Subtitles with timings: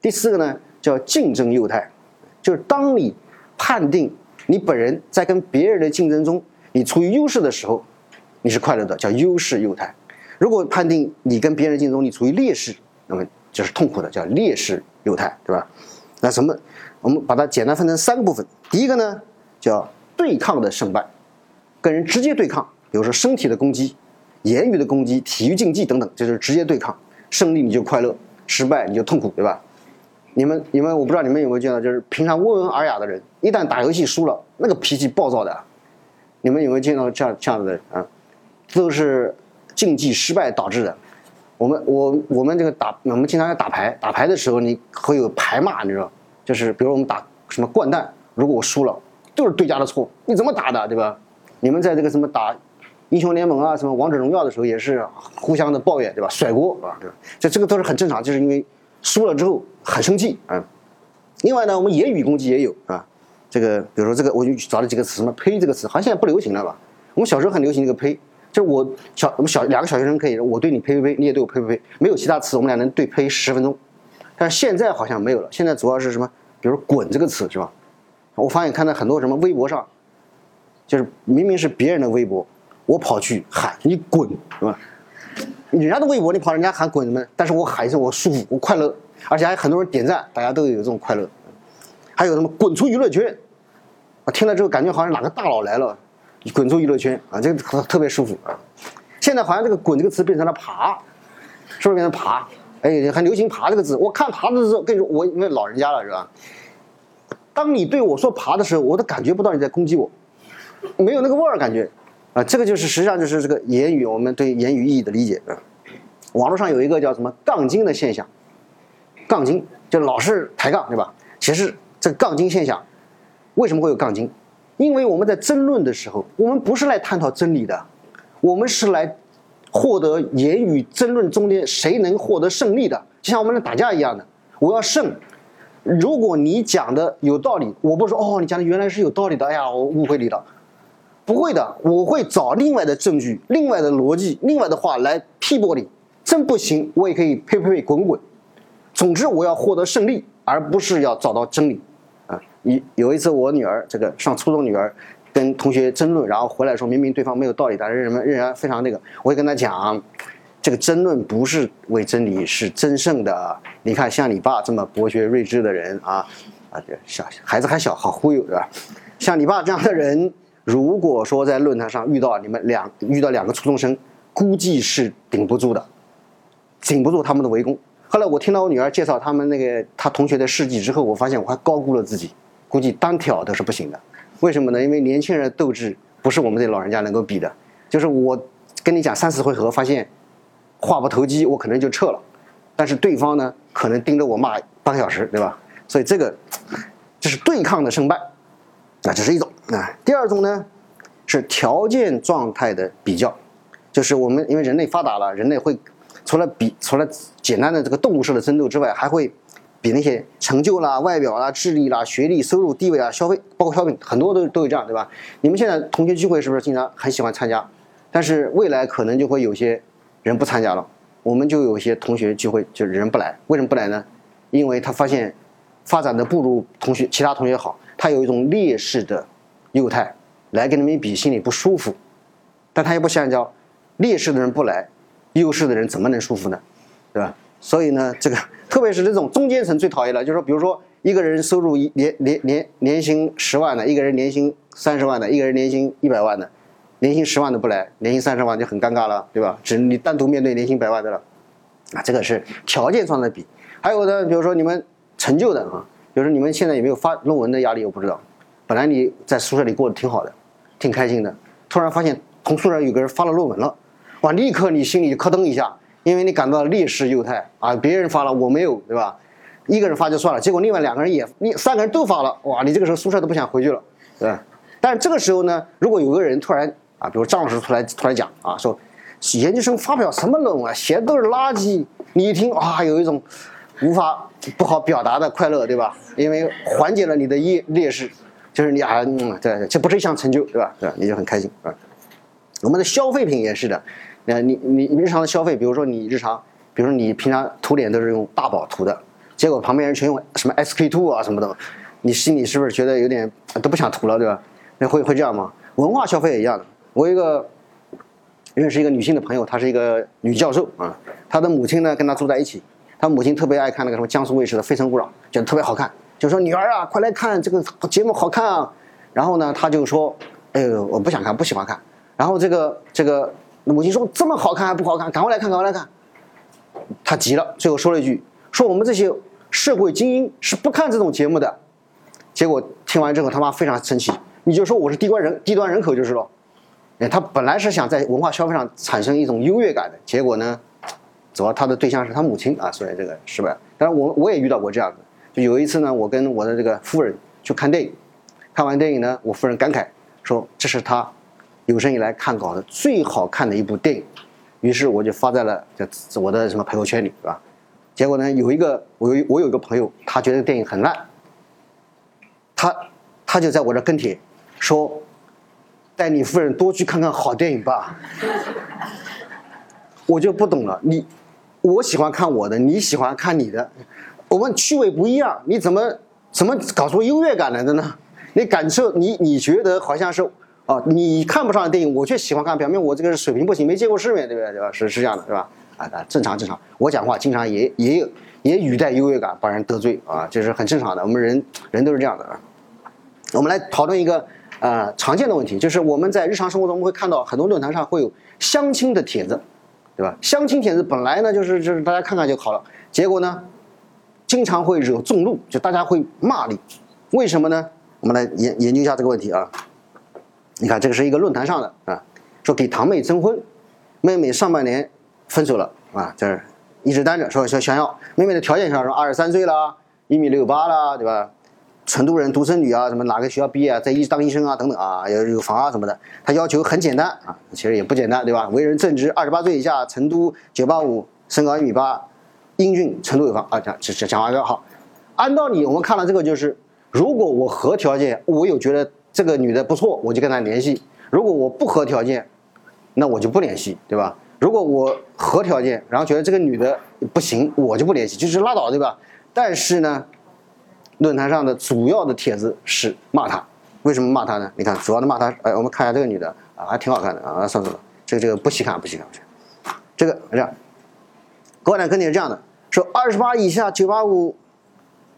[0.00, 1.90] 第四个呢叫竞争幼态，
[2.40, 3.14] 就是当你
[3.58, 4.14] 判定
[4.46, 6.42] 你本人在跟别人的竞争中
[6.72, 7.84] 你处于优势的时候，
[8.42, 9.86] 你是快乐的，叫优势幼态；
[10.38, 12.74] 如果判定你跟别人竞争你处于劣势，
[13.06, 15.68] 那么就是痛苦的，叫劣势幼态，对吧？
[16.20, 16.56] 那什么？
[17.02, 18.44] 我们把它简单分成三个部分。
[18.70, 19.20] 第一个呢
[19.58, 21.04] 叫对抗的胜败，
[21.80, 23.96] 跟人直接对抗，比如说身体的攻击、
[24.42, 26.96] 言语的攻击、体育竞技等等，这就是直接对抗。
[27.30, 28.14] 胜利你就快乐，
[28.46, 29.62] 失败你就痛苦，对吧？
[30.40, 35.54] 你们你们我不知道你们有没有见到，就是平常温文尔雅的人，一旦打游戏输了，那个脾气暴躁的。
[36.40, 38.06] 你们有没有见到这样这样子的人啊？
[38.72, 39.34] 都是
[39.74, 40.96] 竞技失败导致的。
[41.58, 46.10] 我们我我们这个打我们经常要打牌，打牌的时候你会有牌骂，你知道？
[46.42, 48.98] 就是比如我们打什么掼蛋，如果我输了，
[49.34, 51.18] 都是对家的错，你怎么打的，对吧？
[51.60, 52.56] 你们在这个什么打
[53.10, 55.06] 英雄联盟啊，什么王者荣耀的时候也是
[55.38, 56.28] 互相的抱怨，对吧？
[56.30, 57.14] 甩锅啊，对吧？
[57.38, 58.64] 这这个都是很正常，就是因为
[59.02, 60.64] 输了之后很生气啊。
[61.42, 63.04] 另外呢，我们言语攻击也有啊。
[63.48, 66.76] 这个比如说这个，我就找了几个词，什么呸这个词，好像现在不流行了吧？
[67.14, 68.14] 我们小时候很流行这个呸，
[68.52, 73.76] 就是我小我们小两个小学生可以，我对你呸呸呸，你也对我呸呸呸，没有其他词，我们俩能对呸十分钟。
[74.36, 76.30] 但是现在好像没有了，现在主要是什么？
[76.60, 77.72] 比如“滚”这个词是吧？
[78.34, 79.84] 我发现看到很多什么微博上，
[80.86, 82.46] 就是明明是别人的微博，
[82.86, 84.28] 我跑去喊你滚，
[84.58, 84.78] 是吧？
[85.70, 87.24] 人家的微博你跑人家喊滚什么？
[87.36, 88.94] 但是我喊一声我舒服，我快乐，
[89.28, 91.28] 而且还很多人点赞，大家都有这种快乐。
[92.14, 93.34] 还有什么“滚出娱乐圈”，
[94.24, 95.96] 我听了之后感觉好像哪个大佬来了，
[96.52, 98.58] 滚出娱乐圈啊，这个特别舒服啊。
[99.20, 100.98] 现在好像这个“滚”这个词变成了“爬”，
[101.78, 102.46] 是不是变成“爬”？
[102.82, 103.96] 哎，很流行“爬”这个字。
[103.96, 106.28] 我看“爬”的时候，跟你说，我因为老人家了，是吧？
[107.54, 110.10] 当你对我说“爬”的时候，我都感觉不到你在攻击我，
[110.96, 111.90] 没有那个味儿感觉，
[112.32, 115.56] 啊，这个就是实际上就是这个言语，我们对言语意义的理解啊。
[116.34, 118.26] 网络上有一个叫什么“杠精”的现象，
[119.26, 121.12] 杠精就老是抬杠，对吧？
[121.38, 122.80] 其实这个杠精现象
[123.54, 124.30] 为什么会有杠精？
[124.76, 127.84] 因为我们在争论的时候，我们不是来探讨真理的，
[128.40, 129.16] 我们是来。
[129.72, 134.26] 获得言语争论中间谁能获得胜利的，就像我们来打架一样的，
[134.58, 135.14] 我要胜。
[135.84, 140.44] 如果你讲的有道理，我不说哦，你讲的原来是有道理的，哎呀，我误会你了。
[141.32, 145.88] 不会的，我会找另外的证据、另外的逻辑、另外的话来批驳你。
[146.24, 148.18] 真不行，我也可以呸呸呸滚滚。
[148.92, 151.80] 总之，我要获得胜利，而不是要找到真理。
[152.26, 154.92] 啊，有有一次我女儿这个上初中女儿。
[155.32, 159.00] 跟同学争论，然后回来说明明对方没有道理，但是人们仍然非常那个。
[159.22, 160.02] 我会跟她讲，
[160.60, 163.56] 这个争论不是为真理，是争胜的。
[163.84, 166.26] 你看，像你爸这么博学睿智的人啊，
[166.70, 168.68] 啊，这小孩子还小，好忽悠，对吧？
[169.20, 173.96] 像你爸这样的人，如果说在论坛上遇到你们两遇到两个初中生，
[174.32, 175.84] 估计是顶不住的，
[176.80, 177.76] 顶不住他们的围攻。
[178.08, 182.30] 后来我听到我女儿介绍他们那个她同学的事迹之后，我发现我还高估了自己，
[182.68, 184.00] 估计单挑都是不行的。
[184.40, 184.82] 为什么呢？
[184.82, 187.50] 因为年轻人的斗志不是我们这老人家能够比的。
[187.88, 188.40] 就是我
[188.82, 190.08] 跟你讲三四回合，发现
[190.78, 192.20] 话不投机，我可能就撤了。
[192.76, 195.58] 但是对方呢，可能盯着我骂半个小时，对吧？
[195.86, 196.34] 所以这个
[197.18, 199.98] 这是对抗的胜败，啊，这是一种啊。
[200.04, 200.64] 第二种呢
[201.26, 203.36] 是条件状态的比较，
[203.92, 205.78] 就是我们因为人类发达了，人类会
[206.24, 207.08] 除了比除了
[207.40, 209.32] 简单的这个动物式的争斗之外，还会。
[209.82, 215.08] 比那些成就啦、外表啦、智力啦、学历、收入、地位啊、消费，包括消费，很多都都有这样，对吧？
[215.40, 217.66] 你们现在同学聚会是不是经常很喜欢参加？
[218.10, 219.80] 但是未来可能就会有些
[220.22, 220.86] 人不参加了。
[221.22, 224.04] 我们就有些同学聚会就人不来，为什么不来呢？
[224.50, 225.34] 因为他发现
[225.86, 229.26] 发展的不如同学其他同学好，他有一种劣势的
[229.72, 230.14] 幼态，
[230.50, 231.94] 来跟你们比心里不舒服。
[232.72, 233.52] 但他也不想叫
[233.96, 234.88] 劣势的人不来，
[235.34, 236.60] 优势的人怎么能舒服呢？
[237.12, 237.34] 对吧？
[237.60, 238.36] 所以呢，这个。
[238.70, 246.48] 特别是这种中间层最讨厌了，就是说，比如说一个人收入一年年年年薪十万的，一个人年薪三十万的，一个人年薪一百万的，
[247.00, 249.58] 年薪十万的不来，年薪三十万就很尴尬了，对吧？
[249.64, 251.20] 只你单独面对年薪百万的了，
[251.94, 253.44] 啊，这个是条件上的比。
[253.80, 254.86] 还有呢，比如说你们
[255.18, 255.84] 成就的啊，
[256.14, 257.84] 比如说你们现在有没有发论文的压力？
[257.84, 258.20] 我不知道。
[258.70, 260.32] 本来你在宿舍里过得挺好的，
[260.78, 261.34] 挺开心的，
[261.68, 263.74] 突然发现同宿舍有个人发了论文了，
[264.20, 265.74] 哇，立刻你心里咯噔一下。
[266.04, 269.16] 因为你感到劣势幼态啊，别人发了我没有，对吧？
[269.66, 272.62] 一个人发就算了，结果另外两个人也，你三个人都发了，哇！
[272.62, 273.82] 你这个时候宿舍都不想回去了，
[274.20, 274.40] 对吧？
[274.80, 278.78] 但是这个时候呢，如果有个人突然啊，比如张老师出来突然讲啊，说
[279.32, 283.20] 研究生发表什么论文啊，写的都是垃圾，你一听啊，有一种
[283.82, 285.92] 无法不好表达的快乐，对吧？
[286.14, 288.08] 因为缓解了你的劣劣势，
[288.52, 289.04] 就是你啊，
[289.40, 290.74] 对，这不是一项成就，对吧？
[290.80, 290.94] 对吧？
[290.98, 291.74] 你就很开心啊。
[292.62, 293.82] 我们的消费品也是的。
[294.26, 296.40] 那你你你日常的消费，比如说你日常，
[296.74, 299.00] 比如说你平常涂脸都是用大宝涂的，
[299.36, 301.56] 结果旁边人全用什么 SK two 啊什么的，
[302.02, 303.30] 你心里是不是觉得有点
[303.62, 304.40] 都不想涂了，对吧？
[304.78, 305.50] 那会会这样吗？
[305.76, 306.64] 文化消费也一样的。
[306.92, 307.48] 我一个
[308.54, 310.94] 认识一个女性的朋友，她是一个女教授啊，
[311.28, 312.62] 她的母亲呢跟她住在一起，
[312.98, 318.72] 她母亲特别爱看那个什么江苏卫视的《非诚勿扰》，觉得特别好看，就说女儿啊，快来看这个节目好看啊。
[319.12, 320.14] 然后呢，她就说，
[320.52, 321.76] 哎呦，我不想看，不喜欢看。
[322.16, 323.34] 然后这个这个
[323.64, 325.88] 母亲说这么好看还不好看，赶快来看，赶快来看。
[327.02, 328.22] 他急了，最后说了一句，
[328.52, 329.12] 说我们这些。
[329.52, 331.58] 社会精英是不看这种节目的，
[332.32, 334.12] 结果听完之后他妈非常生气，
[334.44, 336.24] 你就说我是低端人低端人口就是了。
[337.00, 340.60] 哎，他本来是想在文化消费上产生一种优越感的，结果呢，
[341.34, 343.56] 主要他的对象是他母亲啊，所以这个失败。
[343.76, 344.98] 当然我我也遇到过这样的，
[345.32, 347.92] 就有一次呢，我跟我的这个夫人去看电影，
[348.52, 349.86] 看完电影呢，我夫人感慨
[350.22, 351.08] 说这是他
[351.66, 354.04] 有生以来看过的最好看的一部电影，
[354.60, 357.40] 于是我就发在了这我的什么朋友圈里，是吧？
[357.94, 360.96] 结果呢，有一个我有我有一个朋友，他觉得电影很烂，
[362.56, 362.74] 他
[363.24, 364.18] 他就在我这跟帖
[364.58, 365.00] 说，
[365.94, 367.98] 带你夫人多去看看好电影吧。
[370.06, 371.06] 我就不懂了，你
[371.60, 373.70] 我喜欢看我的，你喜欢看你的，
[374.30, 375.82] 我们趣味不一样，你怎么
[376.30, 377.92] 怎么搞出优越感来的呢？
[378.34, 380.22] 你感受你你觉得好像是
[380.66, 384.52] 啊，你看不上的电影，我却喜欢看，表明我这个水平不行，没见过世面，对不对？
[384.52, 384.70] 对吧？
[384.70, 385.48] 是是这样的，是吧？
[385.76, 388.08] 啊，正常正常，我讲话经常也也有
[388.42, 391.02] 也语带优越感，把人得罪啊，这是很正常的。
[391.02, 392.38] 我们人人都是这样的啊。
[393.32, 394.24] 我们来讨论一个
[394.60, 399.40] 呃常见的问题，就是我们在日常生活中会看到很多论坛上会有相亲的帖子，
[399.96, 400.16] 对吧？
[400.20, 402.62] 相亲帖子本来呢就是就是大家看看就好了，
[402.92, 403.42] 结果呢
[404.30, 406.56] 经常会惹众怒，就大家会骂你，
[407.10, 407.66] 为什么呢？
[407.98, 409.50] 我们来研研究一下这个问题啊。
[410.58, 412.00] 你看这个是一个论坛上的啊，
[412.44, 413.36] 说给堂妹征婚，
[414.00, 414.88] 妹妹上半年。
[415.26, 416.40] 分手了啊，这
[416.84, 421.30] 一直单着，说说想要妹妹的条件上说二十三岁了，一米六八了，对吧？
[421.84, 425.98] 成都人，独生女啊，什么哪个学校毕业，在医当医生啊，等等啊，有有房啊什么的。
[426.24, 428.48] 他要求很简单啊，其实也不简单，对吧？
[428.50, 432.00] 为人正直，二十八岁以下，成都九八五，身高一米八，
[432.60, 433.58] 英俊，成都有房啊。
[433.58, 434.62] 讲讲讲完个好，
[435.16, 436.56] 按道理我们看了这个就是，
[436.90, 440.74] 如果我合条件，我有觉得这个女的不错，我就跟她联系；
[441.10, 442.28] 如果我不合条件，
[442.94, 444.14] 那我就不联系，对吧？
[444.38, 446.78] 如果我合条件，然后觉得这个女的
[447.14, 448.98] 不行，我就不联系，就是拉倒，对吧？
[449.32, 450.04] 但是呢，
[450.98, 453.42] 论坛上的主要的帖子是骂她，
[453.82, 454.52] 为什么骂她呢？
[454.56, 459.20] 你看，主要的骂她，哎，我们看一下这个女的啊，还挺好看的啊，算了，这个这个不稀罕，不稀罕，不稀
[459.62, 459.76] 罕。
[459.96, 460.50] 这个这样，
[461.62, 464.36] 高点跟你是这样的，说二十八以下，九八五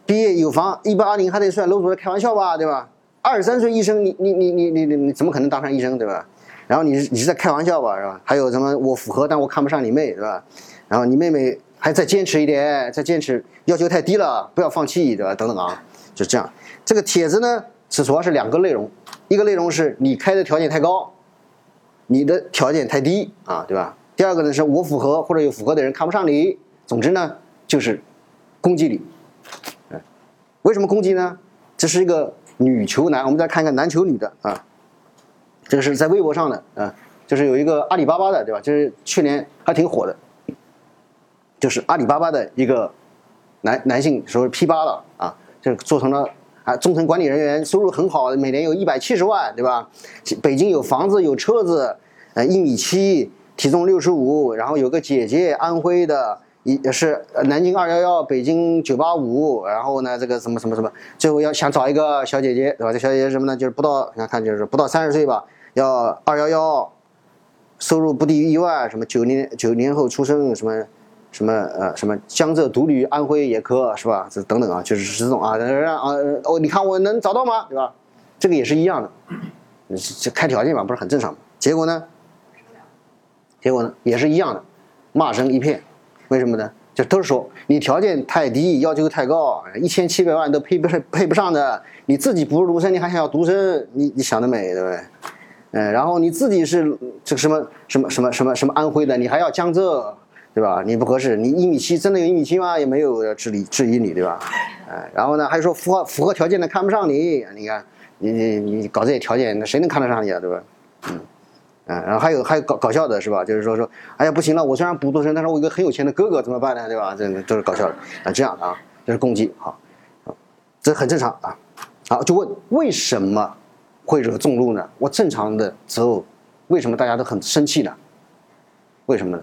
[0.06, 2.88] 毕业有房，一八二零还得算楼主在，开玩笑吧，对吧？
[3.20, 6.26] 二十三岁医生，你你你你你你你怎么可能当上医生，对吧？
[6.66, 8.20] 然后你你是在开玩笑吧，是吧？
[8.24, 10.42] 还有什么我符合，但我看不上你妹，是吧？
[10.88, 15.34] 然后你妹妹还再坚持一点，再坚持，要求太低了，不要放弃，对吧？
[15.34, 15.82] 等等啊，
[16.14, 16.50] 就这样。
[16.84, 18.90] 这个帖子呢是主要是两个内容，
[19.28, 21.12] 一个内容是你开的条件太高，
[22.06, 23.94] 你的条件太低啊，对吧？
[24.16, 27.36] 第二个呢是我符合或者有符合的人看不上你，总之呢
[27.72, 27.98] 就是
[28.60, 29.00] 攻击你。
[30.60, 31.38] 为什么攻击呢？
[31.74, 34.62] 这是一个女求男，我们再看看男求女的啊。
[35.62, 36.94] 这个是在微博上的啊，
[37.26, 38.60] 就是有一个阿里巴巴的，对吧？
[38.60, 40.14] 就是去年还挺火的，
[41.58, 42.92] 就是阿里巴巴的一个
[43.62, 46.28] 男男性，说是 P 八了啊，就是做成了
[46.64, 49.88] 啊中层管理人员，收入很好，每年有一百七十万，对吧？
[50.42, 51.96] 北京有房子有车子，
[52.34, 62.92] 呃一米七，体重六十五，然后有个姐姐，安徽的，一是南京二幺幺，北京九八五，然后呢这个什么什么什么，最后要想找一个小姐姐，对吧？
[62.92, 63.56] 这小姐姐什么呢？
[63.56, 65.44] 就是不到，你看看就是不到三十岁吧。
[65.74, 66.92] 要二幺幺，
[67.78, 70.84] 收入不低于一万，什么九零九零后出生，什么
[71.32, 74.28] 什么呃什么江浙独女，安徽也可是吧？
[74.30, 76.14] 这等等啊，就是这种啊，让啊
[76.44, 77.66] 哦，你看我能找到吗？
[77.68, 77.92] 对吧？
[78.38, 81.38] 这个也是一样的，这开条件嘛，不是很正常吗？
[81.58, 82.04] 结果呢？
[83.60, 83.92] 结果呢？
[84.04, 84.62] 也是一样的，
[85.12, 85.82] 骂声一片。
[86.32, 86.70] 为什么呢？
[86.94, 91.82] 就都是说你条件太低，要求太高，一千七百万都配不上，配不上的。
[92.06, 93.86] 你自己不是独生，你还想要独生？
[93.92, 94.98] 你你想得美，对不对？
[95.72, 100.16] 嗯，然后你自己是这个什么什么什么什么什么安徽的，你还要江浙，
[100.54, 100.82] 对吧？
[100.86, 102.78] 你不合适，你一米七真的有一米七吗？
[102.78, 104.38] 也没有质疑质疑你，对吧？
[104.90, 107.84] 哎，然后呢，还说符合符合条件的看不上你，你看
[108.18, 110.62] 你你你搞这些条件，那谁能看得上你啊，对吧？
[111.86, 113.44] 嗯，然后还有还有搞搞笑的是吧？
[113.44, 116.86] 就是说说，哎呀不行了，我虽然不独生，但是我有个很有钱的哥哥怎么办呢？
[116.88, 117.14] 对吧？
[117.16, 119.78] 这都是搞笑的啊，这样的啊，这是攻击，好，
[120.80, 121.56] 这很正常啊。
[122.08, 123.56] 好，就问为什么？
[124.04, 124.90] 会惹众怒呢？
[124.98, 126.24] 我正常的择偶，
[126.66, 127.94] 为什么大家都很生气呢？
[129.06, 129.42] 为什么呢？